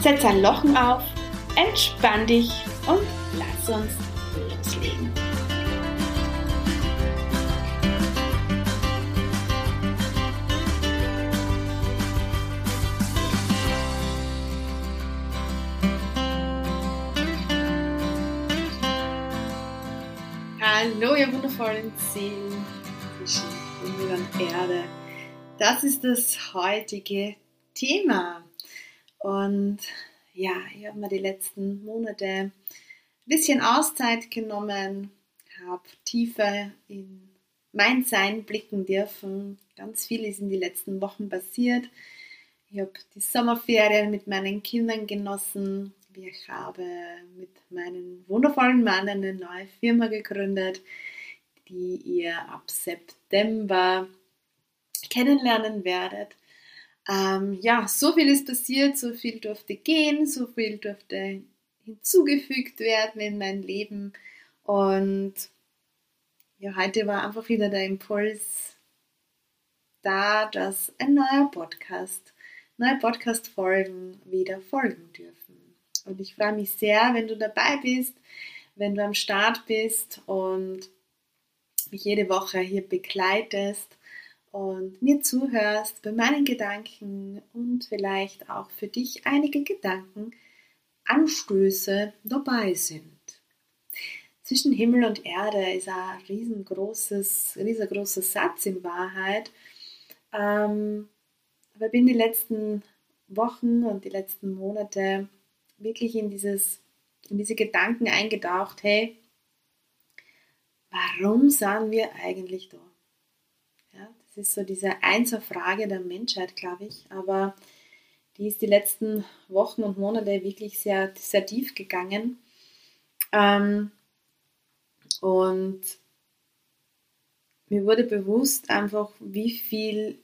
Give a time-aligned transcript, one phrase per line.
[0.00, 1.02] Setz ein Lochen auf,
[1.56, 2.50] entspann dich
[2.86, 3.02] und
[3.36, 3.92] lass uns
[4.36, 5.12] loslegen.
[20.60, 22.64] Hallo, ihr wundervollen Seelen
[23.18, 23.48] zwischen
[23.82, 24.84] Himmel und Erde.
[25.58, 27.34] Das ist das heutige
[27.74, 28.45] Thema.
[29.18, 29.78] Und
[30.34, 32.52] ja, ich habe mir die letzten Monate ein
[33.24, 35.10] bisschen Auszeit genommen,
[35.66, 37.28] habe tiefer in
[37.72, 39.58] mein Sein blicken dürfen.
[39.76, 41.88] Ganz viel ist in den letzten Wochen passiert.
[42.70, 45.94] Ich habe die Sommerferien mit meinen Kindern genossen.
[46.14, 46.84] Ich habe
[47.36, 50.80] mit meinem wundervollen Mann eine neue Firma gegründet,
[51.68, 54.08] die ihr ab September
[55.10, 56.34] kennenlernen werdet.
[57.08, 61.42] Ähm, ja, so viel ist passiert, so viel durfte gehen, so viel durfte
[61.84, 64.12] hinzugefügt werden in mein Leben.
[64.64, 65.34] Und
[66.58, 68.76] ja, heute war einfach wieder der Impuls
[70.02, 72.32] da, dass ein neuer Podcast,
[72.76, 75.76] neue Podcast-Folgen wieder folgen dürfen.
[76.04, 78.14] Und ich freue mich sehr, wenn du dabei bist,
[78.74, 80.88] wenn du am Start bist und
[81.90, 83.96] mich jede Woche hier begleitest
[84.56, 90.30] und mir zuhörst bei meinen Gedanken und vielleicht auch für dich einige Gedanken,
[91.04, 93.20] Anstöße dabei sind.
[94.42, 99.50] Zwischen Himmel und Erde ist ein riesengroßes, riesengroßer Satz in Wahrheit.
[100.32, 101.10] Ähm,
[101.74, 102.82] aber ich bin die letzten
[103.28, 105.28] Wochen und die letzten Monate
[105.76, 106.80] wirklich in, dieses,
[107.28, 109.18] in diese Gedanken eingetaucht, hey,
[110.90, 112.85] warum sind wir eigentlich da?
[114.36, 117.06] Ist so diese Einzelfrage der Menschheit, glaube ich.
[117.08, 117.56] Aber
[118.36, 122.38] die ist die letzten Wochen und Monate wirklich sehr, sehr tief gegangen.
[123.32, 123.90] Ähm,
[125.22, 125.80] und
[127.68, 130.18] mir wurde bewusst einfach, wie viel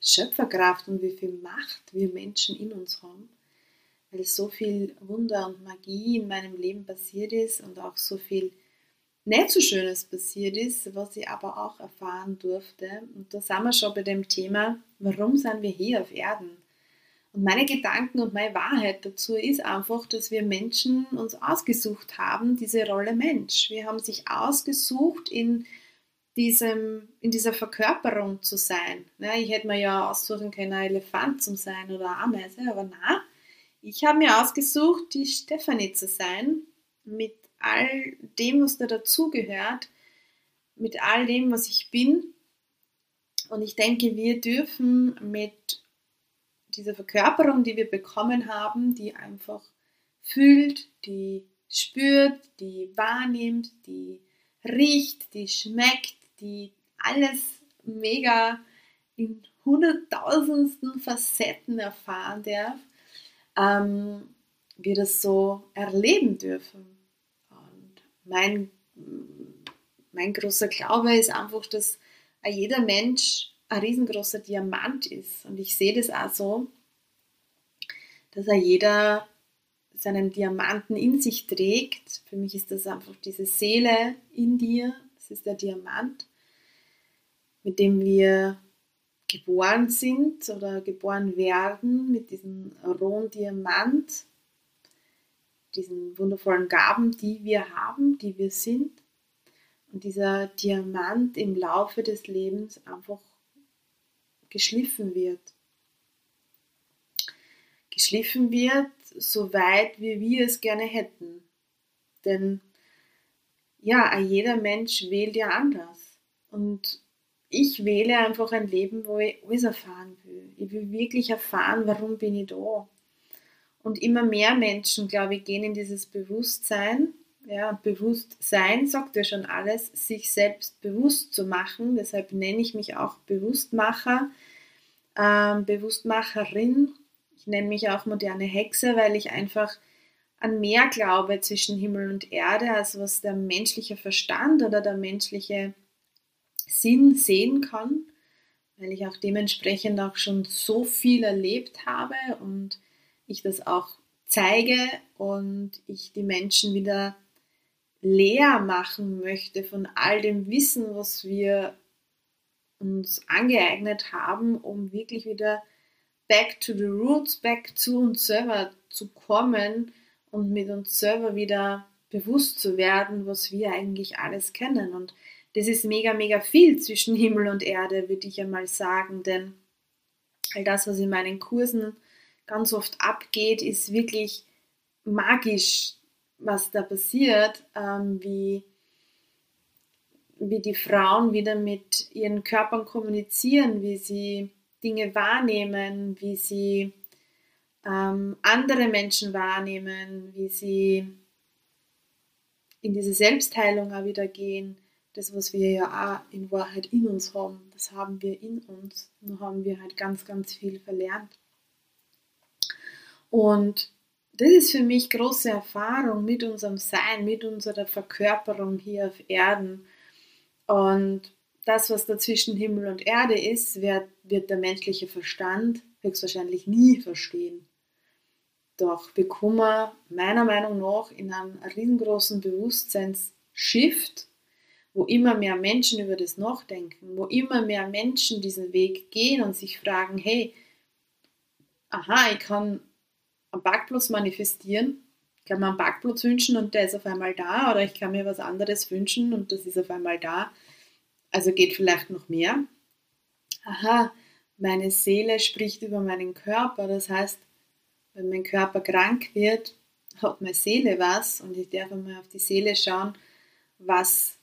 [0.00, 3.28] Schöpferkraft und wie viel Macht wir Menschen in uns haben,
[4.10, 8.52] weil so viel Wunder und Magie in meinem Leben passiert ist und auch so viel
[9.30, 13.02] nicht so Schönes passiert ist, was ich aber auch erfahren durfte.
[13.14, 16.50] Und da sind wir schon bei dem Thema, warum sind wir hier auf Erden?
[17.32, 22.56] Und meine Gedanken und meine Wahrheit dazu ist einfach, dass wir Menschen uns ausgesucht haben,
[22.56, 23.70] diese Rolle Mensch.
[23.70, 25.64] Wir haben sich ausgesucht, in,
[26.36, 29.04] diesem, in dieser Verkörperung zu sein.
[29.38, 33.22] Ich hätte mir ja aussuchen können, ein Elefant zu sein oder Ameise, aber na,
[33.80, 36.62] ich habe mir ausgesucht, die Stefanie zu sein,
[37.04, 39.88] mit all dem, was da dazugehört,
[40.76, 42.34] mit all dem, was ich bin.
[43.48, 45.82] Und ich denke, wir dürfen mit
[46.68, 49.62] dieser Verkörperung, die wir bekommen haben, die einfach
[50.22, 54.20] fühlt, die spürt, die wahrnimmt, die
[54.64, 57.40] riecht, die schmeckt, die alles
[57.82, 58.60] mega
[59.16, 62.78] in hunderttausendsten Facetten erfahren darf,
[63.56, 64.34] ähm,
[64.76, 66.99] wir das so erleben dürfen
[68.30, 68.70] mein,
[70.12, 71.98] mein großer Glaube ist einfach, dass
[72.46, 75.44] jeder Mensch ein riesengroßer Diamant ist.
[75.44, 76.68] Und ich sehe das auch so.
[78.32, 79.26] dass er jeder
[79.94, 82.22] seinen Diamanten in sich trägt.
[82.26, 84.94] Für mich ist das einfach diese Seele in dir.
[85.16, 86.26] Das ist der Diamant,
[87.62, 88.58] mit dem wir
[89.28, 94.24] geboren sind oder geboren werden, mit diesem rohen Diamant,
[95.74, 99.02] diesen wundervollen Gaben, die wir haben, die wir sind.
[99.92, 103.20] Und dieser Diamant im Laufe des Lebens einfach
[104.48, 105.40] geschliffen wird.
[107.90, 111.42] Geschliffen wird, so weit wie wir es gerne hätten.
[112.24, 112.60] Denn
[113.80, 116.18] ja, jeder Mensch wählt ja anders.
[116.50, 117.00] Und
[117.48, 120.52] ich wähle einfach ein Leben, wo ich alles erfahren will.
[120.56, 122.88] Ich will wirklich erfahren, warum bin ich da.
[123.90, 127.08] Und immer mehr Menschen, glaube ich, gehen in dieses Bewusstsein.
[127.44, 131.96] Ja, Bewusstsein sagt ja schon alles, sich selbst bewusst zu machen.
[131.96, 134.30] Deshalb nenne ich mich auch Bewusstmacher,
[135.18, 136.90] ähm, Bewusstmacherin.
[137.36, 139.76] Ich nenne mich auch moderne Hexe, weil ich einfach
[140.38, 145.74] an mehr glaube zwischen Himmel und Erde, als was der menschliche Verstand oder der menschliche
[146.68, 148.04] Sinn sehen kann,
[148.76, 152.78] weil ich auch dementsprechend auch schon so viel erlebt habe und
[153.30, 153.88] ich das auch
[154.26, 154.76] zeige
[155.18, 157.16] und ich die Menschen wieder
[158.02, 161.76] leer machen möchte von all dem Wissen, was wir
[162.78, 165.62] uns angeeignet haben, um wirklich wieder
[166.28, 169.92] back to the roots, back zu uns selber zu kommen
[170.30, 174.94] und mit uns selber wieder bewusst zu werden, was wir eigentlich alles kennen.
[174.94, 175.14] Und
[175.54, 179.54] das ist mega, mega viel zwischen Himmel und Erde, würde ich einmal sagen, denn
[180.54, 181.96] all das, was in meinen Kursen
[182.50, 184.44] ganz oft abgeht, ist wirklich
[185.04, 185.94] magisch,
[186.38, 188.64] was da passiert, ähm, wie,
[190.38, 194.50] wie die Frauen wieder mit ihren Körpern kommunizieren, wie sie
[194.82, 196.92] Dinge wahrnehmen, wie sie
[197.86, 201.06] ähm, andere Menschen wahrnehmen, wie sie
[202.80, 204.76] in diese Selbstheilung auch wieder gehen.
[205.14, 209.12] Das, was wir ja auch in Wahrheit in uns haben, das haben wir in uns.
[209.20, 211.38] Nur haben wir halt ganz, ganz viel verlernt.
[213.30, 213.92] Und
[214.32, 219.86] das ist für mich große Erfahrung mit unserem Sein, mit unserer Verkörperung hier auf Erden.
[220.66, 221.32] Und
[221.64, 227.66] das, was dazwischen Himmel und Erde ist, wird, wird der menschliche Verstand höchstwahrscheinlich nie verstehen.
[228.76, 234.26] Doch wir kommen meiner Meinung nach in einem riesengroßen Bewusstseinsshift,
[234.94, 239.54] wo immer mehr Menschen über das nachdenken, wo immer mehr Menschen diesen Weg gehen und
[239.54, 240.54] sich fragen, hey,
[241.90, 242.80] aha, ich kann
[243.50, 245.04] am Parkplatz manifestieren,
[245.46, 248.24] kann mir einen Parkplatz wünschen und der ist auf einmal da oder ich kann mir
[248.24, 250.52] was anderes wünschen und das ist auf einmal da.
[251.32, 252.64] Also geht vielleicht noch mehr.
[253.64, 254.12] Aha,
[254.58, 257.38] meine Seele spricht über meinen Körper, das heißt,
[258.14, 259.74] wenn mein Körper krank wird,
[260.22, 263.14] hat meine Seele was und ich darf einmal auf die Seele schauen,
[263.78, 264.38] was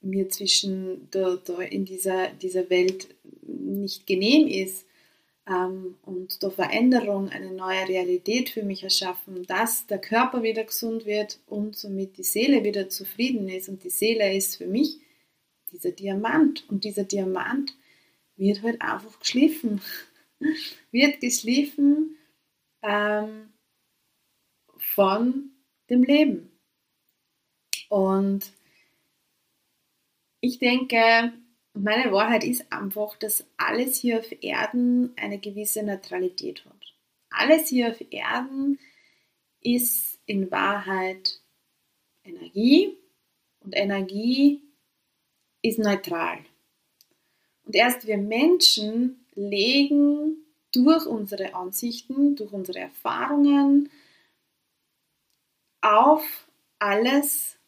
[0.00, 3.08] mir zwischen da, da in dieser, dieser Welt
[3.42, 4.86] nicht genehm ist
[5.44, 11.40] und da Veränderung, eine neue Realität für mich erschaffen, dass der Körper wieder gesund wird
[11.46, 13.68] und somit die Seele wieder zufrieden ist.
[13.68, 15.00] Und die Seele ist für mich
[15.72, 17.74] dieser Diamant und dieser Diamant
[18.36, 19.80] wird halt einfach geschliffen.
[20.92, 22.16] wird geschliffen
[22.82, 23.52] ähm,
[24.76, 25.50] von
[25.90, 26.50] dem Leben.
[27.88, 28.52] Und
[30.40, 31.32] ich denke,
[31.74, 36.94] meine Wahrheit ist einfach, dass alles hier auf Erden eine gewisse Neutralität hat.
[37.30, 38.78] Alles hier auf Erden
[39.60, 41.40] ist in Wahrheit
[42.24, 42.96] Energie
[43.60, 44.62] und Energie
[45.62, 46.44] ist neutral.
[47.64, 50.36] Und erst wir Menschen legen
[50.72, 53.90] durch unsere Ansichten, durch unsere Erfahrungen
[55.80, 56.48] auf
[56.78, 57.58] alles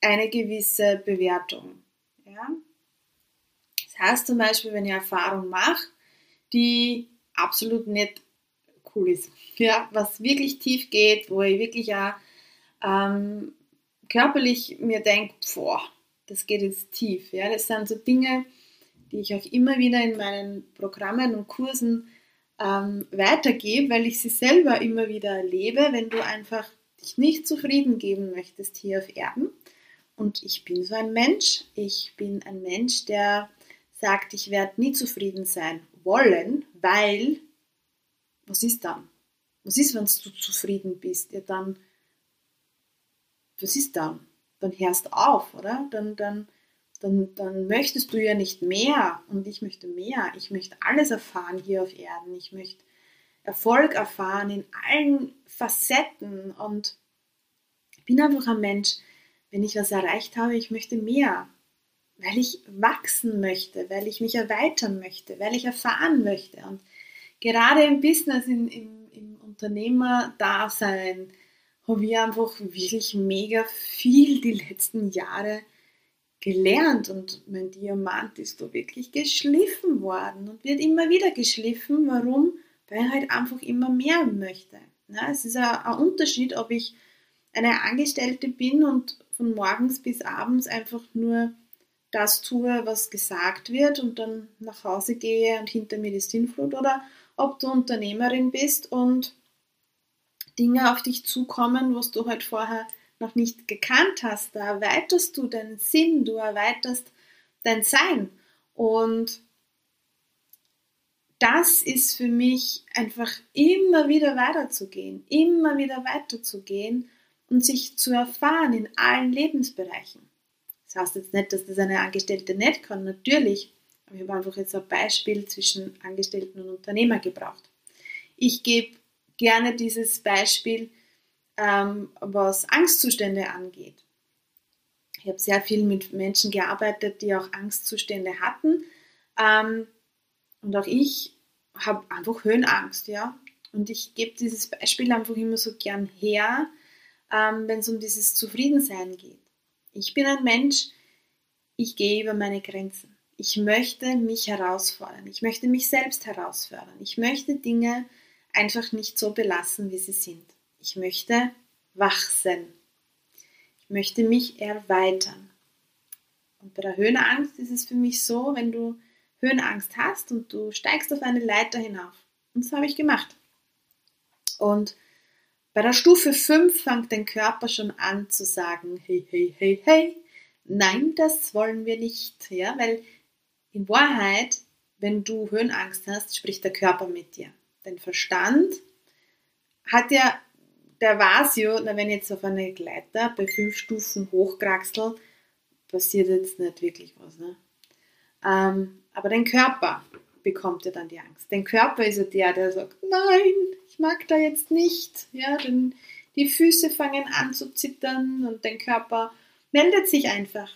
[0.00, 1.82] eine gewisse Bewertung.
[2.32, 2.48] Ja?
[3.84, 5.82] Das heißt zum Beispiel, wenn ich Erfahrung mache,
[6.52, 8.22] die absolut nicht
[8.94, 12.14] cool ist, ja, was wirklich tief geht, wo ich wirklich auch
[12.82, 13.52] ähm,
[14.08, 15.82] körperlich mir denke, boah,
[16.26, 17.32] das geht jetzt tief.
[17.32, 17.50] Ja?
[17.50, 18.44] Das sind so Dinge,
[19.10, 22.08] die ich auch immer wieder in meinen Programmen und Kursen
[22.60, 26.68] ähm, weitergebe, weil ich sie selber immer wieder erlebe, wenn du einfach
[27.00, 29.50] dich nicht zufrieden geben möchtest hier auf Erden.
[30.18, 31.64] Und ich bin so ein Mensch.
[31.74, 33.48] Ich bin ein Mensch, der
[33.92, 37.40] sagt, ich werde nie zufrieden sein wollen, weil,
[38.46, 39.08] was ist dann?
[39.62, 41.32] Was ist, wenn du zufrieden bist?
[41.32, 41.78] Ja, dann,
[43.60, 44.26] was ist dann?
[44.58, 45.86] Dann hörst auf, oder?
[45.92, 46.48] Dann, dann,
[47.00, 50.32] dann, dann möchtest du ja nicht mehr und ich möchte mehr.
[50.36, 52.34] Ich möchte alles erfahren hier auf Erden.
[52.34, 52.82] Ich möchte
[53.44, 56.98] Erfolg erfahren in allen Facetten und
[58.08, 58.96] bin einfach ein Mensch,
[59.50, 61.48] wenn ich was erreicht habe, ich möchte mehr,
[62.18, 66.58] weil ich wachsen möchte, weil ich mich erweitern möchte, weil ich erfahren möchte.
[66.68, 66.80] Und
[67.40, 71.28] gerade im Business, in, im, im Unternehmer-Dasein,
[71.86, 75.62] habe ich einfach wirklich mega viel die letzten Jahre
[76.40, 82.06] gelernt und mein Diamant ist da wirklich geschliffen worden und wird immer wieder geschliffen.
[82.06, 82.52] Warum?
[82.88, 84.78] Weil ich halt einfach immer mehr möchte.
[85.08, 86.94] Ja, es ist ein, ein Unterschied, ob ich
[87.54, 91.54] eine Angestellte bin und von morgens bis abends einfach nur
[92.10, 96.74] das tue, was gesagt wird und dann nach Hause gehe und hinter mir die Sinnflut
[96.74, 97.02] oder
[97.36, 99.36] ob du Unternehmerin bist und
[100.58, 102.86] Dinge auf dich zukommen, was du halt vorher
[103.20, 104.56] noch nicht gekannt hast.
[104.56, 107.12] Da erweiterst du deinen Sinn, du erweiterst
[107.62, 108.30] dein Sein.
[108.74, 109.42] Und
[111.38, 117.08] das ist für mich einfach immer wieder weiterzugehen, immer wieder weiterzugehen
[117.50, 120.28] und sich zu erfahren in allen Lebensbereichen.
[120.86, 123.74] Das heißt jetzt nicht, dass das eine Angestellte nicht kann, natürlich.
[124.06, 127.70] Aber ich habe einfach jetzt ein Beispiel zwischen Angestellten und Unternehmer gebraucht.
[128.36, 128.96] Ich gebe
[129.36, 130.90] gerne dieses Beispiel,
[131.56, 134.04] ähm, was Angstzustände angeht.
[135.20, 138.84] Ich habe sehr viel mit Menschen gearbeitet, die auch Angstzustände hatten.
[139.38, 139.86] Ähm,
[140.62, 141.36] und auch ich
[141.74, 143.38] habe einfach Höhenangst, ja.
[143.72, 146.68] Und ich gebe dieses Beispiel einfach immer so gern her,
[147.32, 149.38] ähm, wenn es um dieses Zufriedensein geht.
[149.92, 150.88] Ich bin ein Mensch,
[151.76, 153.16] ich gehe über meine Grenzen.
[153.36, 155.26] Ich möchte mich herausfordern.
[155.26, 156.96] Ich möchte mich selbst herausfordern.
[157.00, 158.04] Ich möchte Dinge
[158.52, 160.44] einfach nicht so belassen, wie sie sind.
[160.80, 161.52] Ich möchte
[161.94, 162.72] wachsen.
[163.78, 165.50] Ich möchte mich erweitern.
[166.60, 168.98] Und bei der Höhenangst ist es für mich so, wenn du
[169.40, 172.24] Höhenangst hast und du steigst auf eine Leiter hinauf.
[172.54, 173.36] Und das habe ich gemacht.
[174.58, 174.96] Und
[175.74, 180.16] bei der Stufe 5 fängt dein Körper schon an zu sagen, hey, hey, hey, hey,
[180.64, 182.50] nein, das wollen wir nicht.
[182.50, 183.02] Ja, weil
[183.72, 184.58] in Wahrheit,
[184.98, 187.52] wenn du Höhenangst hast, spricht der Körper mit dir.
[187.84, 188.74] Dein Verstand
[189.84, 190.40] hat ja,
[191.00, 191.18] der
[191.54, 195.14] ja, na, wenn ich jetzt auf eine Gleiter bei fünf Stufen hochkraxel,
[195.88, 197.38] passiert jetzt nicht wirklich was.
[197.38, 197.56] Ne?
[198.44, 200.04] Ähm, aber dein Körper
[200.42, 201.46] bekommt ja dann die Angst.
[201.50, 203.52] Dein Körper ist ja der, der sagt, nein,
[203.88, 205.28] ich mag da jetzt nicht.
[205.32, 205.94] Ja, denn
[206.36, 209.32] die Füße fangen an zu zittern und dein Körper
[209.72, 210.70] meldet sich einfach.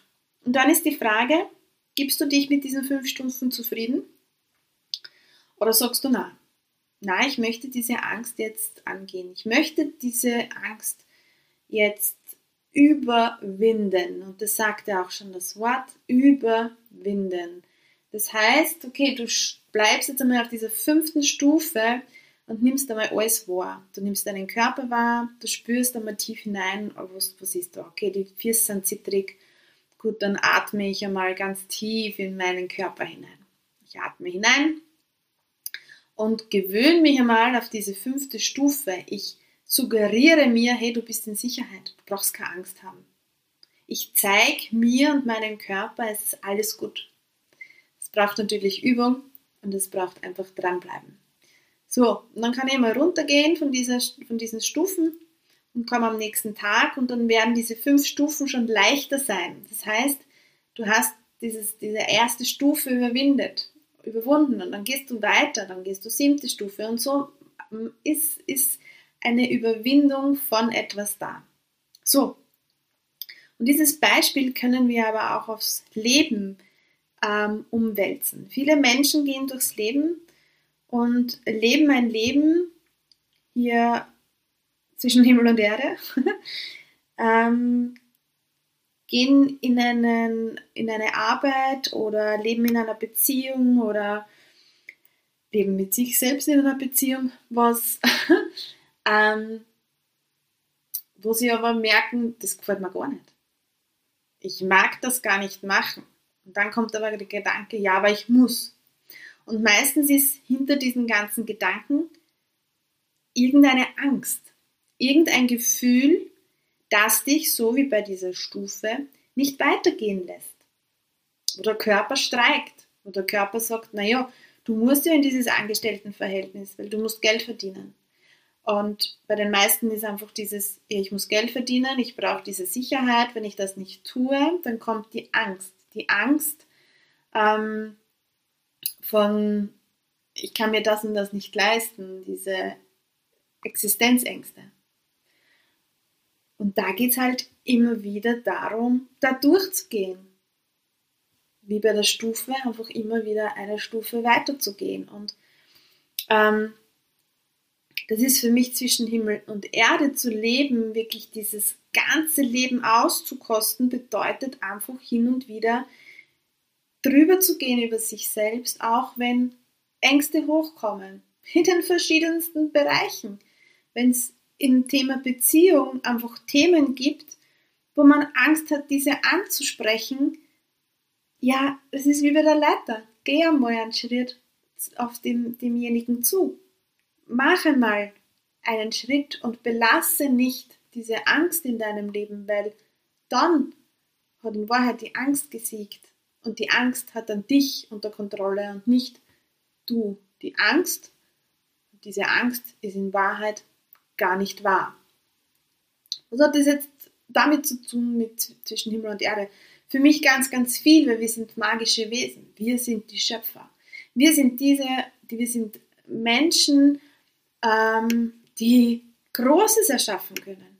[0.45, 1.47] Und dann ist die Frage,
[1.95, 4.02] gibst du dich mit diesen fünf Stunden zufrieden?
[5.57, 6.37] Oder sagst du, na,
[7.00, 9.33] na, ich möchte diese Angst jetzt angehen.
[9.35, 11.04] Ich möchte diese Angst
[11.69, 12.16] jetzt
[12.73, 14.23] überwinden.
[14.23, 17.62] Und das sagt ja auch schon das Wort überwinden.
[18.12, 19.26] Das heißt, okay, du
[19.73, 22.02] bleibst jetzt einmal auf dieser fünften Stufe
[22.47, 23.87] und nimmst einmal alles wahr.
[23.95, 27.87] Du nimmst deinen Körper wahr, du spürst einmal tief hinein, was, was ist da?
[27.87, 29.38] Okay, die Füße sind zittrig.
[29.97, 33.47] Gut, dann atme ich einmal ganz tief in meinen Körper hinein.
[33.87, 34.83] Ich atme hinein
[36.14, 38.95] und gewöhne mich einmal auf diese fünfte Stufe.
[39.07, 43.07] Ich suggeriere mir, hey, du bist in Sicherheit, du brauchst keine Angst haben.
[43.87, 47.12] Ich zeige mir und meinem Körper, es ist alles gut
[48.12, 49.23] braucht natürlich Übung
[49.62, 51.19] und es braucht einfach dranbleiben.
[51.88, 55.12] So, und dann kann ich mal runtergehen von, dieser, von diesen Stufen
[55.75, 59.64] und komme am nächsten Tag und dann werden diese fünf Stufen schon leichter sein.
[59.69, 60.19] Das heißt,
[60.75, 63.71] du hast dieses, diese erste Stufe überwindet,
[64.04, 67.28] überwunden und dann gehst du weiter, dann gehst du siebte Stufe und so
[67.71, 68.81] ähm, ist, ist
[69.21, 71.42] eine Überwindung von etwas da.
[72.04, 72.37] So,
[73.62, 76.59] und dieses Beispiel können wir aber auch aufs Leben
[77.23, 78.49] ähm, umwälzen.
[78.50, 80.21] Viele Menschen gehen durchs Leben
[80.88, 82.71] und leben ein Leben
[83.55, 84.07] hier
[84.97, 85.97] zwischen Himmel und Erde,
[87.19, 87.95] ähm,
[89.07, 94.26] gehen in, einen, in eine Arbeit oder leben in einer Beziehung oder
[95.52, 98.00] leben mit sich selbst in einer Beziehung, was,
[99.05, 99.64] ähm,
[101.17, 103.35] wo sie aber merken, das gefällt mir gar nicht.
[104.41, 106.05] Ich mag das gar nicht machen.
[106.44, 108.76] Und dann kommt aber der Gedanke, ja, aber ich muss.
[109.44, 112.11] Und meistens ist hinter diesen ganzen Gedanken
[113.34, 114.54] irgendeine Angst,
[114.99, 116.30] irgendein Gefühl,
[116.90, 120.54] das dich, so wie bei dieser Stufe, nicht weitergehen lässt.
[121.56, 124.30] Wo der Körper streikt, wo der Körper sagt, naja,
[124.64, 127.94] du musst ja in dieses Angestelltenverhältnis, weil du musst Geld verdienen.
[128.64, 133.34] Und bei den meisten ist einfach dieses, ich muss Geld verdienen, ich brauche diese Sicherheit,
[133.34, 136.66] wenn ich das nicht tue, dann kommt die Angst die Angst
[137.34, 137.96] ähm,
[139.00, 139.72] von
[140.34, 142.76] ich kann mir das und das nicht leisten, diese
[143.64, 144.62] Existenzängste.
[146.56, 150.28] Und da geht es halt immer wieder darum, da durchzugehen.
[151.61, 155.08] Wie bei der Stufe, einfach immer wieder eine Stufe weiterzugehen.
[155.08, 155.37] Und
[156.28, 156.72] ähm,
[158.09, 163.88] das ist für mich zwischen Himmel und Erde zu leben, wirklich dieses ganze Leben auszukosten,
[163.88, 165.87] bedeutet einfach hin und wieder
[167.02, 169.54] drüber zu gehen über sich selbst, auch wenn
[170.00, 173.38] Ängste hochkommen, in den verschiedensten Bereichen.
[173.94, 177.37] Wenn es im Thema Beziehung einfach Themen gibt,
[177.94, 180.38] wo man Angst hat, diese anzusprechen,
[181.40, 183.02] ja, es ist wie bei der Leiter.
[183.25, 184.40] Geh einmal einen Schritt
[184.97, 186.59] auf dem, demjenigen zu.
[187.26, 188.12] Mach einmal
[188.62, 192.73] einen Schritt und belasse nicht diese Angst in deinem Leben, weil
[193.29, 193.75] dann
[194.43, 196.12] hat in Wahrheit die Angst gesiegt
[196.43, 199.21] und die Angst hat dann dich unter Kontrolle und nicht
[199.87, 200.19] du.
[200.43, 201.12] Die Angst,
[202.05, 203.64] diese Angst ist in Wahrheit
[204.17, 204.97] gar nicht wahr.
[206.31, 206.88] Was hat das jetzt
[207.29, 209.49] damit zu tun mit zwischen Himmel und Erde?
[209.88, 212.52] Für mich ganz, ganz viel, weil wir sind magische Wesen.
[212.57, 213.69] Wir sind die Schöpfer.
[214.14, 214.88] Wir sind diese,
[215.31, 217.00] die, wir sind Menschen,
[217.64, 220.78] ähm, die Großes erschaffen können.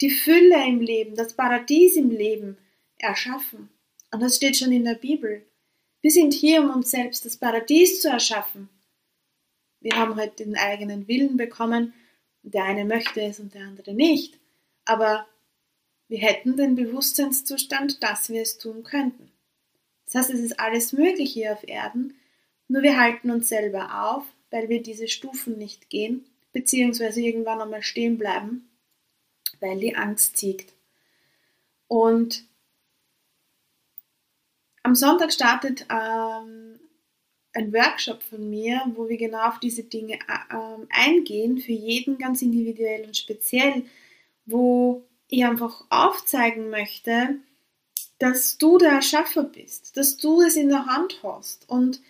[0.00, 2.56] Die Fülle im Leben, das Paradies im Leben
[2.98, 3.68] erschaffen.
[4.10, 5.46] Und das steht schon in der Bibel.
[6.00, 8.68] Wir sind hier, um uns selbst das Paradies zu erschaffen.
[9.80, 11.92] Wir haben heute den eigenen Willen bekommen.
[12.42, 14.38] Der eine möchte es und der andere nicht.
[14.84, 15.26] Aber
[16.08, 19.30] wir hätten den Bewusstseinszustand, dass wir es tun könnten.
[20.06, 22.14] Das heißt, es ist alles möglich hier auf Erden,
[22.66, 27.82] nur wir halten uns selber auf, weil wir diese Stufen nicht gehen, beziehungsweise irgendwann einmal
[27.82, 28.68] stehen bleiben,
[29.60, 30.72] weil die Angst siegt.
[31.88, 32.44] Und
[34.82, 36.80] am Sonntag startet ähm,
[37.52, 42.42] ein Workshop von mir, wo wir genau auf diese Dinge äh, eingehen, für jeden ganz
[42.42, 43.84] individuell und speziell,
[44.46, 47.36] wo ich einfach aufzeigen möchte,
[48.18, 52.00] dass du der Erschaffer bist, dass du es in der Hand hast und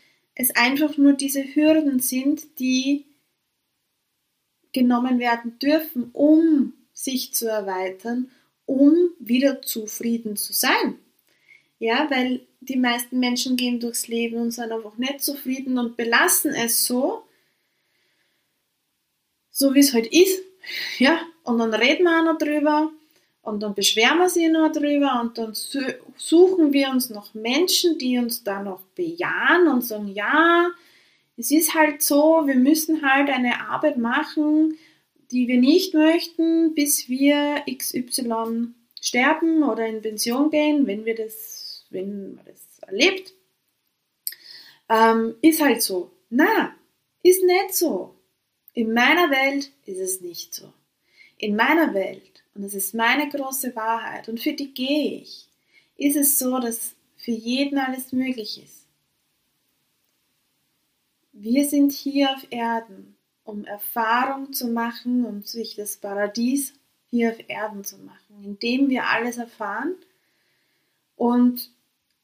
[0.40, 3.04] es einfach nur diese Hürden sind, die
[4.72, 8.30] genommen werden dürfen, um sich zu erweitern,
[8.64, 10.98] um wieder zufrieden zu sein.
[11.78, 16.54] Ja, weil die meisten Menschen gehen durchs Leben und sind einfach nicht zufrieden und belassen
[16.54, 17.22] es so,
[19.50, 20.42] so wie es halt ist.
[20.98, 22.92] Ja, und dann reden wir auch noch drüber
[23.42, 28.18] und dann beschweren wir sie noch drüber und dann suchen wir uns noch Menschen, die
[28.18, 30.70] uns da noch bejahen und sagen, ja,
[31.36, 34.76] es ist halt so, wir müssen halt eine Arbeit machen,
[35.30, 41.86] die wir nicht möchten, bis wir XY sterben oder in Pension gehen, wenn wir das,
[41.90, 43.32] wenn man das erlebt.
[44.90, 46.10] Ähm, ist halt so.
[46.28, 46.74] Na,
[47.22, 48.14] ist nicht so.
[48.74, 50.72] In meiner Welt ist es nicht so.
[51.38, 52.29] In meiner Welt,
[52.60, 55.48] und das ist meine große Wahrheit, und für die gehe ich,
[55.96, 58.86] ist es so, dass für jeden alles möglich ist.
[61.32, 66.74] Wir sind hier auf Erden, um Erfahrung zu machen und sich das Paradies
[67.08, 69.94] hier auf Erden zu machen, indem wir alles erfahren.
[71.16, 71.70] Und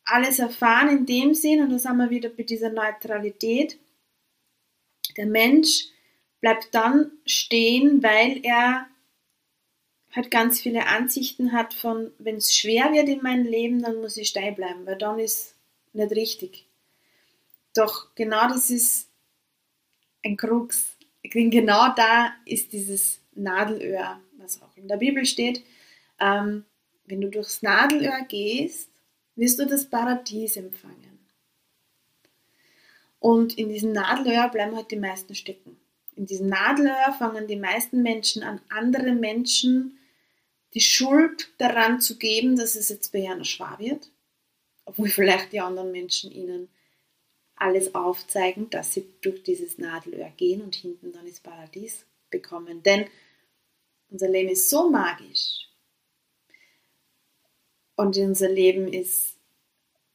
[0.04, 3.78] alles erfahren in dem Sinn, und da sind wir wieder bei dieser Neutralität,
[5.16, 5.86] der Mensch
[6.42, 8.86] bleibt dann stehen, weil er
[10.16, 14.16] halt ganz viele Ansichten hat von, wenn es schwer wird in meinem Leben, dann muss
[14.16, 15.54] ich stehen bleiben, weil dann ist
[15.92, 16.66] nicht richtig.
[17.74, 19.08] Doch genau das ist
[20.24, 20.96] ein Krux.
[21.34, 25.62] Denn genau da ist dieses Nadelöhr, was auch in der Bibel steht.
[26.18, 26.64] Ähm,
[27.04, 28.88] wenn du durchs Nadelöhr gehst,
[29.34, 31.18] wirst du das Paradies empfangen.
[33.18, 35.76] Und in diesem Nadelöhr bleiben halt die meisten stecken.
[36.14, 39.98] In diesem Nadelöhr fangen die meisten Menschen an, andere Menschen
[40.76, 44.10] die Schuld daran zu geben, dass es jetzt bei ihnen schwer wird,
[44.84, 46.68] obwohl vielleicht die anderen Menschen ihnen
[47.54, 52.82] alles aufzeigen, dass sie durch dieses Nadelöhr gehen und hinten dann ins Paradies bekommen.
[52.82, 53.06] Denn
[54.10, 55.66] unser Leben ist so magisch
[57.96, 59.38] und unser Leben ist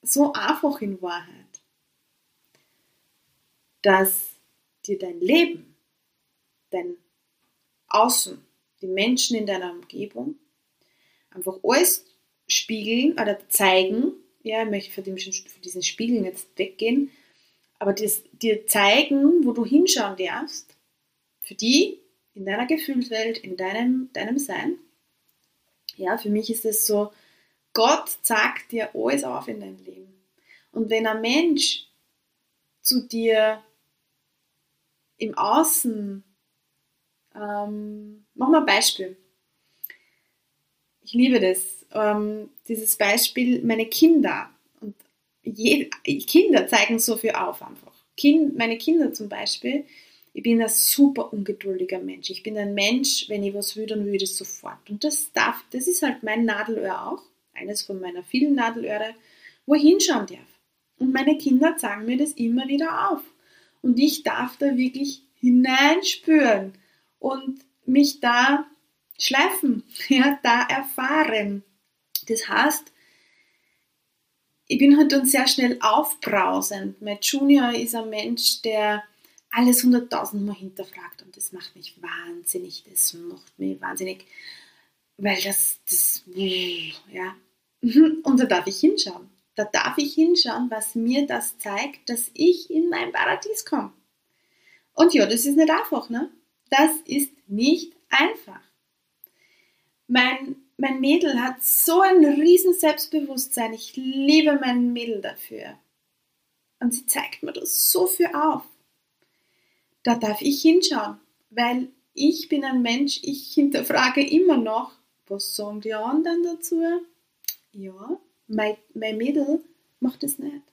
[0.03, 1.63] so einfach in Wahrheit,
[3.81, 4.29] dass
[4.85, 5.75] dir dein Leben,
[6.69, 6.97] dein
[7.87, 8.45] Außen,
[8.81, 10.37] die Menschen in deiner Umgebung
[11.31, 12.05] einfach alles
[12.47, 14.13] spiegeln oder zeigen.
[14.43, 17.11] Ja, ich möchte für, diesen Spiegeln jetzt weggehen,
[17.79, 20.75] aber das, dir zeigen, wo du hinschauen darfst,
[21.41, 21.99] für die
[22.33, 24.77] in deiner Gefühlswelt, in deinem, deinem Sein.
[25.95, 27.11] Ja, für mich ist es so,
[27.73, 30.13] Gott zeigt dir alles auf in deinem Leben.
[30.71, 31.87] Und wenn ein Mensch
[32.81, 33.63] zu dir
[35.17, 36.23] im Außen,
[37.35, 39.17] ähm, machen wir ein Beispiel.
[41.03, 44.49] Ich liebe das, ähm, dieses Beispiel, meine Kinder.
[44.79, 44.95] Und
[45.43, 47.93] je, Kinder zeigen so viel auf einfach.
[48.17, 49.85] Kind, meine Kinder zum Beispiel,
[50.33, 52.29] ich bin ein super ungeduldiger Mensch.
[52.29, 54.89] Ich bin ein Mensch, wenn ich was will, dann will ich es sofort.
[54.89, 59.13] Und das darf, das ist halt mein Nadelöhr auch, eines von meiner vielen Nadelöhre,
[59.65, 60.39] wo ich hinschauen darf.
[60.99, 63.21] Und meine Kinder zeigen mir das immer wieder auf.
[63.81, 66.73] Und ich darf da wirklich hineinspüren
[67.19, 68.67] und mich da
[69.21, 71.63] schleifen, ja, da erfahren.
[72.27, 72.91] Das heißt,
[74.67, 77.01] ich bin halt dann sehr schnell aufbrausend.
[77.01, 79.03] Mein Junior ist ein Mensch, der
[79.51, 84.25] alles hunderttausendmal hinterfragt und das macht mich wahnsinnig, das macht mich wahnsinnig,
[85.17, 87.35] weil das, das, ja,
[87.81, 89.29] und da darf ich hinschauen.
[89.55, 93.91] Da darf ich hinschauen, was mir das zeigt, dass ich in mein Paradies komme.
[94.93, 96.31] Und ja, das ist nicht einfach, ne?
[96.69, 98.61] Das ist nicht einfach.
[100.11, 103.71] Mein, mein Mädel hat so ein riesen Selbstbewusstsein.
[103.71, 105.79] Ich liebe mein Mädel dafür.
[106.81, 108.63] Und sie zeigt mir das so viel auf.
[110.03, 111.17] Da darf ich hinschauen,
[111.49, 114.91] weil ich bin ein Mensch, ich hinterfrage immer noch,
[115.27, 116.83] was sagen die anderen dazu?
[117.71, 119.63] Ja, mein, mein Mädel
[120.01, 120.63] macht das nicht.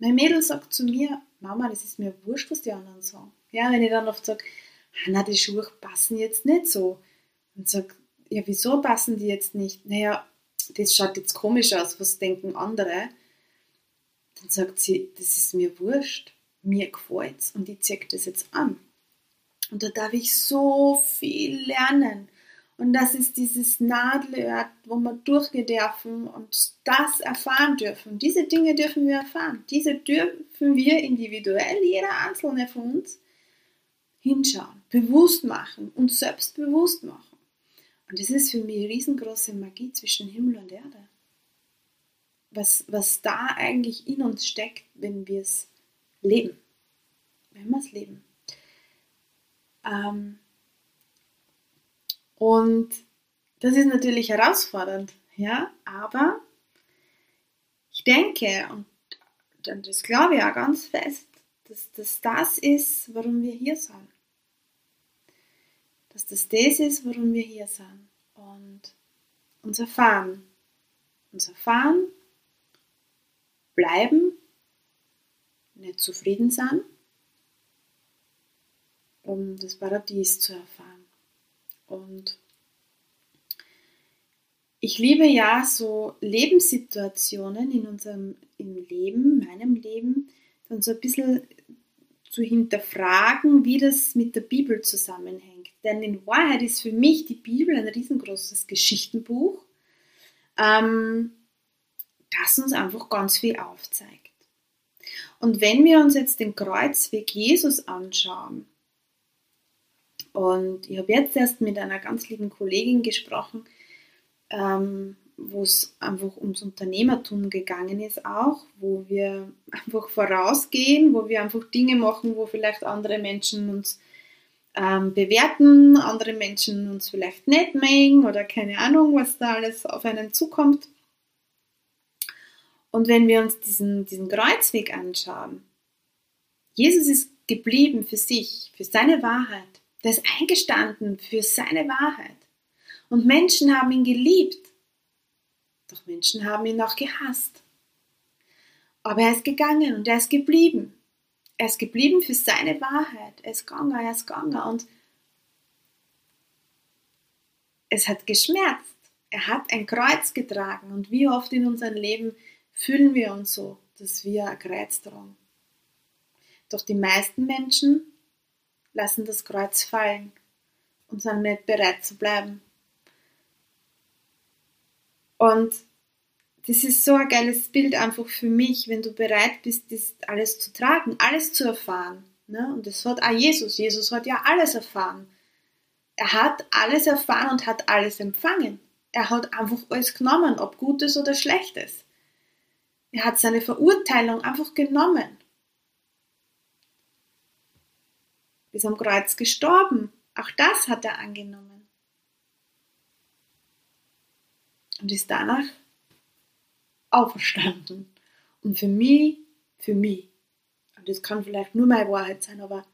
[0.00, 3.32] Mein Mädel sagt zu mir, Mama, das ist mir wurscht, was die anderen sagen.
[3.52, 4.44] Ja, wenn ich dann oft sage,
[5.06, 6.98] na, die Schuhe passen jetzt nicht so.
[7.56, 7.94] Und sage,
[8.32, 9.84] ja, wieso passen die jetzt nicht?
[9.86, 10.26] Naja,
[10.76, 13.08] das schaut jetzt komisch aus, was denken andere?
[14.40, 18.78] Dann sagt sie, das ist mir wurscht, mir gefällt's und ich zeige das jetzt an.
[19.70, 22.28] Und da darf ich so viel lernen.
[22.78, 28.18] Und das ist dieses Nadelöhr, wo wir durchgehen dürfen und das erfahren dürfen.
[28.18, 29.64] Diese Dinge dürfen wir erfahren.
[29.70, 33.20] Diese dürfen wir individuell, jeder einzelne von uns,
[34.20, 37.31] hinschauen, bewusst machen und selbstbewusst machen.
[38.12, 41.08] Und das ist für mich riesengroße Magie zwischen Himmel und Erde.
[42.50, 45.70] Was, was da eigentlich in uns steckt, wenn wir es
[46.20, 46.58] leben.
[47.52, 48.22] Wenn wir es leben.
[49.82, 50.40] Ähm,
[52.34, 52.90] und
[53.60, 56.38] das ist natürlich herausfordernd, ja, aber
[57.92, 58.68] ich denke,
[59.66, 61.28] und das glaube ich auch ganz fest,
[61.64, 64.11] dass das das ist, warum wir hier sind.
[66.12, 68.08] Dass das das ist, warum wir hier sind.
[68.34, 68.94] Und
[69.62, 70.42] unser Fahren,
[71.32, 72.06] unser Fahren,
[73.74, 74.32] bleiben,
[75.74, 76.82] nicht zufrieden sein,
[79.22, 81.04] um das Paradies zu erfahren.
[81.86, 82.38] Und
[84.80, 90.28] ich liebe ja so Lebenssituationen in unserem im Leben, meinem Leben,
[90.68, 91.46] dann so ein bisschen
[92.28, 95.61] zu hinterfragen, wie das mit der Bibel zusammenhängt.
[95.84, 99.64] Denn in Wahrheit ist für mich die Bibel ein riesengroßes Geschichtenbuch,
[100.56, 101.32] ähm,
[102.30, 104.30] das uns einfach ganz viel aufzeigt.
[105.40, 108.66] Und wenn wir uns jetzt den Kreuzweg Jesus anschauen,
[110.32, 113.64] und ich habe jetzt erst mit einer ganz lieben Kollegin gesprochen,
[114.50, 121.42] ähm, wo es einfach ums Unternehmertum gegangen ist auch, wo wir einfach vorausgehen, wo wir
[121.42, 124.00] einfach Dinge machen, wo vielleicht andere Menschen uns
[124.74, 130.04] ähm, bewerten, andere Menschen uns vielleicht nicht mögen oder keine Ahnung, was da alles auf
[130.04, 130.88] einen zukommt.
[132.90, 135.62] Und wenn wir uns diesen, diesen Kreuzweg anschauen,
[136.74, 139.82] Jesus ist geblieben für sich, für seine Wahrheit.
[140.04, 142.36] Der ist eingestanden für seine Wahrheit.
[143.08, 144.68] Und Menschen haben ihn geliebt.
[145.88, 147.62] Doch Menschen haben ihn auch gehasst.
[149.02, 150.94] Aber er ist gegangen und er ist geblieben.
[151.62, 153.40] Er ist geblieben für seine Wahrheit.
[153.44, 154.60] Er ist gegangen, er ist gegangen.
[154.62, 154.84] Und
[157.88, 158.96] es hat geschmerzt.
[159.30, 160.90] Er hat ein Kreuz getragen.
[160.90, 162.34] Und wie oft in unserem Leben
[162.72, 165.36] fühlen wir uns so, dass wir ein Kreuz tragen.
[166.68, 168.12] Doch die meisten Menschen
[168.92, 170.32] lassen das Kreuz fallen
[171.06, 172.60] und sind nicht bereit zu bleiben.
[175.38, 175.76] Und
[176.66, 180.58] das ist so ein geiles Bild einfach für mich, wenn du bereit bist, das alles
[180.58, 182.24] zu tragen, alles zu erfahren.
[182.46, 182.72] Ne?
[182.72, 183.78] Und das hat auch Jesus.
[183.78, 185.28] Jesus hat ja alles erfahren.
[186.16, 188.80] Er hat alles erfahren und hat alles empfangen.
[189.12, 192.04] Er hat einfach alles genommen, ob Gutes oder Schlechtes.
[193.10, 195.36] Er hat seine Verurteilung einfach genommen.
[198.72, 200.12] Ist am Kreuz gestorben.
[200.34, 201.72] Auch das hat er angenommen.
[205.02, 205.64] und ist danach
[207.12, 208.12] auferstanden.
[208.62, 209.38] Und für mich,
[209.78, 210.28] für mich,
[210.96, 212.86] und das kann vielleicht nur meine Wahrheit sein, aber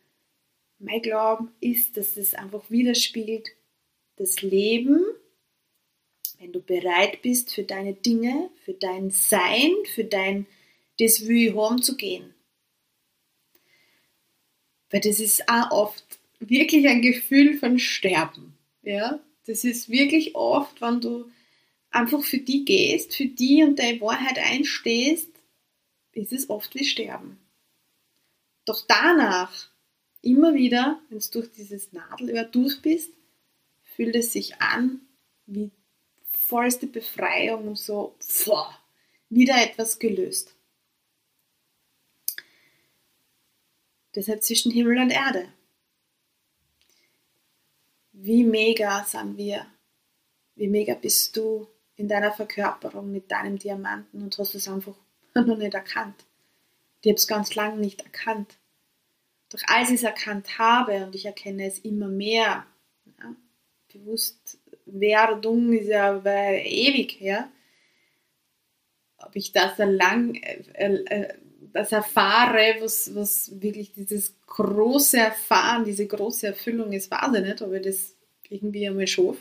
[0.78, 3.48] mein Glauben ist, dass es einfach widerspiegelt
[4.16, 5.04] das Leben,
[6.38, 10.46] wenn du bereit bist für deine Dinge, für dein Sein, für dein
[10.98, 12.34] das will ich haben zu gehen.
[14.90, 16.04] Weil das ist auch oft
[16.40, 18.56] wirklich ein Gefühl von Sterben.
[18.82, 19.20] Ja?
[19.46, 21.30] Das ist wirklich oft, wenn du
[21.90, 25.30] einfach für die gehst, für die und deine Wahrheit einstehst,
[26.12, 27.38] ist es oft wie Sterben.
[28.64, 29.70] Doch danach,
[30.20, 33.12] immer wieder, wenn du durch dieses Nadelöhr durch bist,
[33.82, 35.00] fühlt es sich an
[35.46, 35.70] wie
[36.30, 38.78] vollste Befreiung und so, boah,
[39.28, 40.54] wieder etwas gelöst.
[44.14, 45.52] Deshalb zwischen Himmel und Erde.
[48.12, 49.66] Wie mega sind wir?
[50.56, 54.94] Wie mega bist du in deiner Verkörperung mit deinem Diamanten und hast es einfach
[55.34, 56.24] noch nicht erkannt.
[57.02, 58.56] Ich habe es ganz lange nicht erkannt.
[59.50, 62.66] Doch als ich es erkannt habe und ich erkenne es immer mehr,
[63.18, 63.34] ja,
[63.92, 67.48] Bewusstwerdung ist ja ewig her,
[69.18, 71.34] ob ich das lang, äh, äh,
[71.72, 77.62] das erfahre, was, was wirklich dieses große Erfahren, diese große Erfüllung ist, weiß ich nicht,
[77.62, 78.16] ob ich das
[78.48, 79.40] irgendwie einmal schaffe.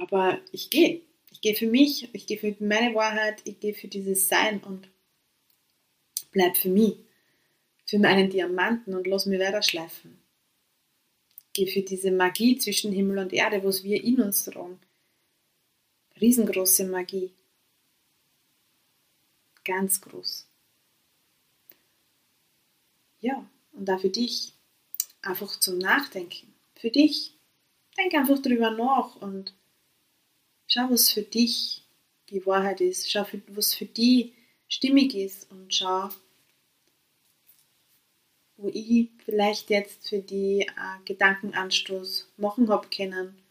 [0.00, 1.02] Aber ich gehe.
[1.30, 4.88] Ich gehe für mich, ich gehe für meine Wahrheit, ich gehe für dieses Sein und
[6.32, 6.96] bleib für mich,
[7.86, 10.18] für meinen Diamanten und lass mich weiter schleifen.
[11.46, 14.80] Ich gehe für diese Magie zwischen Himmel und Erde, was wir in uns tragen.
[16.20, 17.32] Riesengroße Magie.
[19.64, 20.46] Ganz groß.
[23.20, 24.54] Ja, und da für dich
[25.22, 26.54] einfach zum Nachdenken.
[26.74, 27.36] Für dich.
[27.96, 29.54] Denk einfach drüber nach und
[30.72, 31.82] Schau, was für dich
[32.28, 33.10] die Wahrheit ist.
[33.10, 34.34] Schau, was für die
[34.68, 36.10] stimmig ist und schau,
[38.56, 43.42] wo ich vielleicht jetzt für die äh, Gedankenanstoß machen habe können.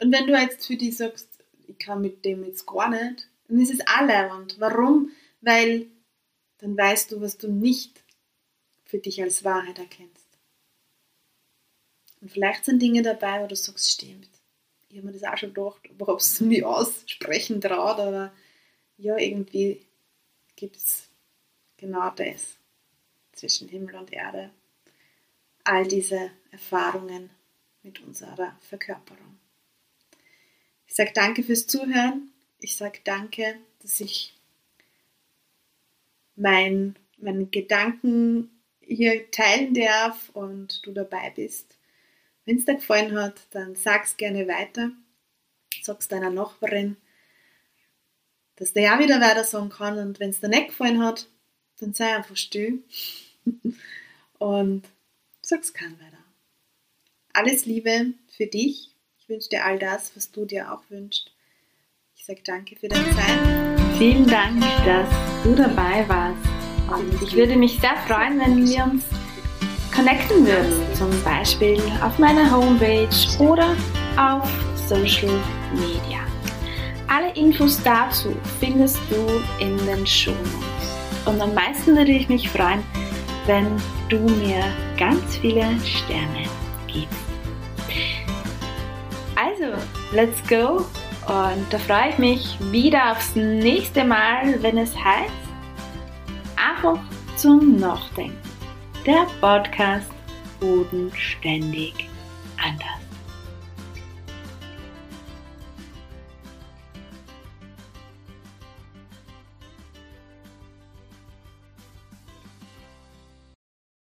[0.00, 1.28] Und wenn du jetzt für die sagst,
[1.66, 5.10] ich kann mit dem jetzt gar nicht, dann ist es alle und warum?
[5.42, 5.88] Weil
[6.56, 8.02] dann weißt du, was du nicht
[8.84, 10.26] für dich als Wahrheit erkennst.
[12.22, 14.37] Und vielleicht sind Dinge dabei, wo du sagst, stimmt
[14.88, 18.32] ich habe mir das auch schon gedacht, ob es mich aussprechen traut, aber
[18.96, 19.84] ja, irgendwie
[20.56, 21.08] gibt es
[21.76, 22.56] genau das
[23.32, 24.50] zwischen Himmel und Erde.
[25.64, 27.30] All diese Erfahrungen
[27.82, 29.38] mit unserer Verkörperung.
[30.86, 32.32] Ich sage danke fürs Zuhören.
[32.58, 34.34] Ich sage danke, dass ich
[36.34, 41.77] mein, meine Gedanken hier teilen darf und du dabei bist.
[42.48, 44.90] Wenn es dir gefallen hat, dann sag's gerne weiter.
[45.82, 46.96] Sag's deiner Nachbarin,
[48.56, 49.98] dass der ja wieder weiter sagen kann.
[49.98, 51.28] Und wenn es dir nicht gefallen hat,
[51.78, 52.82] dann sei einfach still
[54.38, 54.88] und
[55.42, 56.24] sag's kein weiter.
[57.34, 58.94] Alles Liebe für dich.
[59.18, 61.30] Ich wünsche dir all das, was du dir auch wünschst.
[62.16, 63.98] Ich sage danke für deine Zeit.
[63.98, 66.48] Vielen Dank, dass du dabei warst.
[66.98, 69.04] Und ich würde mich sehr freuen, wenn wir uns
[69.98, 73.08] connecten würden, zum Beispiel auf meiner Homepage
[73.40, 73.74] oder
[74.16, 74.48] auf
[74.86, 75.40] Social
[75.74, 76.20] Media.
[77.08, 79.26] Alle Infos dazu findest du
[79.58, 81.26] in den Show Notes.
[81.26, 82.84] Und am meisten würde ich mich freuen,
[83.46, 83.66] wenn
[84.08, 84.62] du mir
[84.96, 86.44] ganz viele Sterne
[86.86, 87.08] gibst.
[89.34, 89.74] Also,
[90.12, 90.86] let's go!
[91.26, 95.32] Und da freue ich mich wieder aufs nächste Mal, wenn es heißt,
[96.56, 97.00] einfach
[97.36, 98.47] zum Nachdenken
[99.08, 100.10] der Podcast
[100.60, 101.94] Bodenständig
[102.58, 102.97] anders.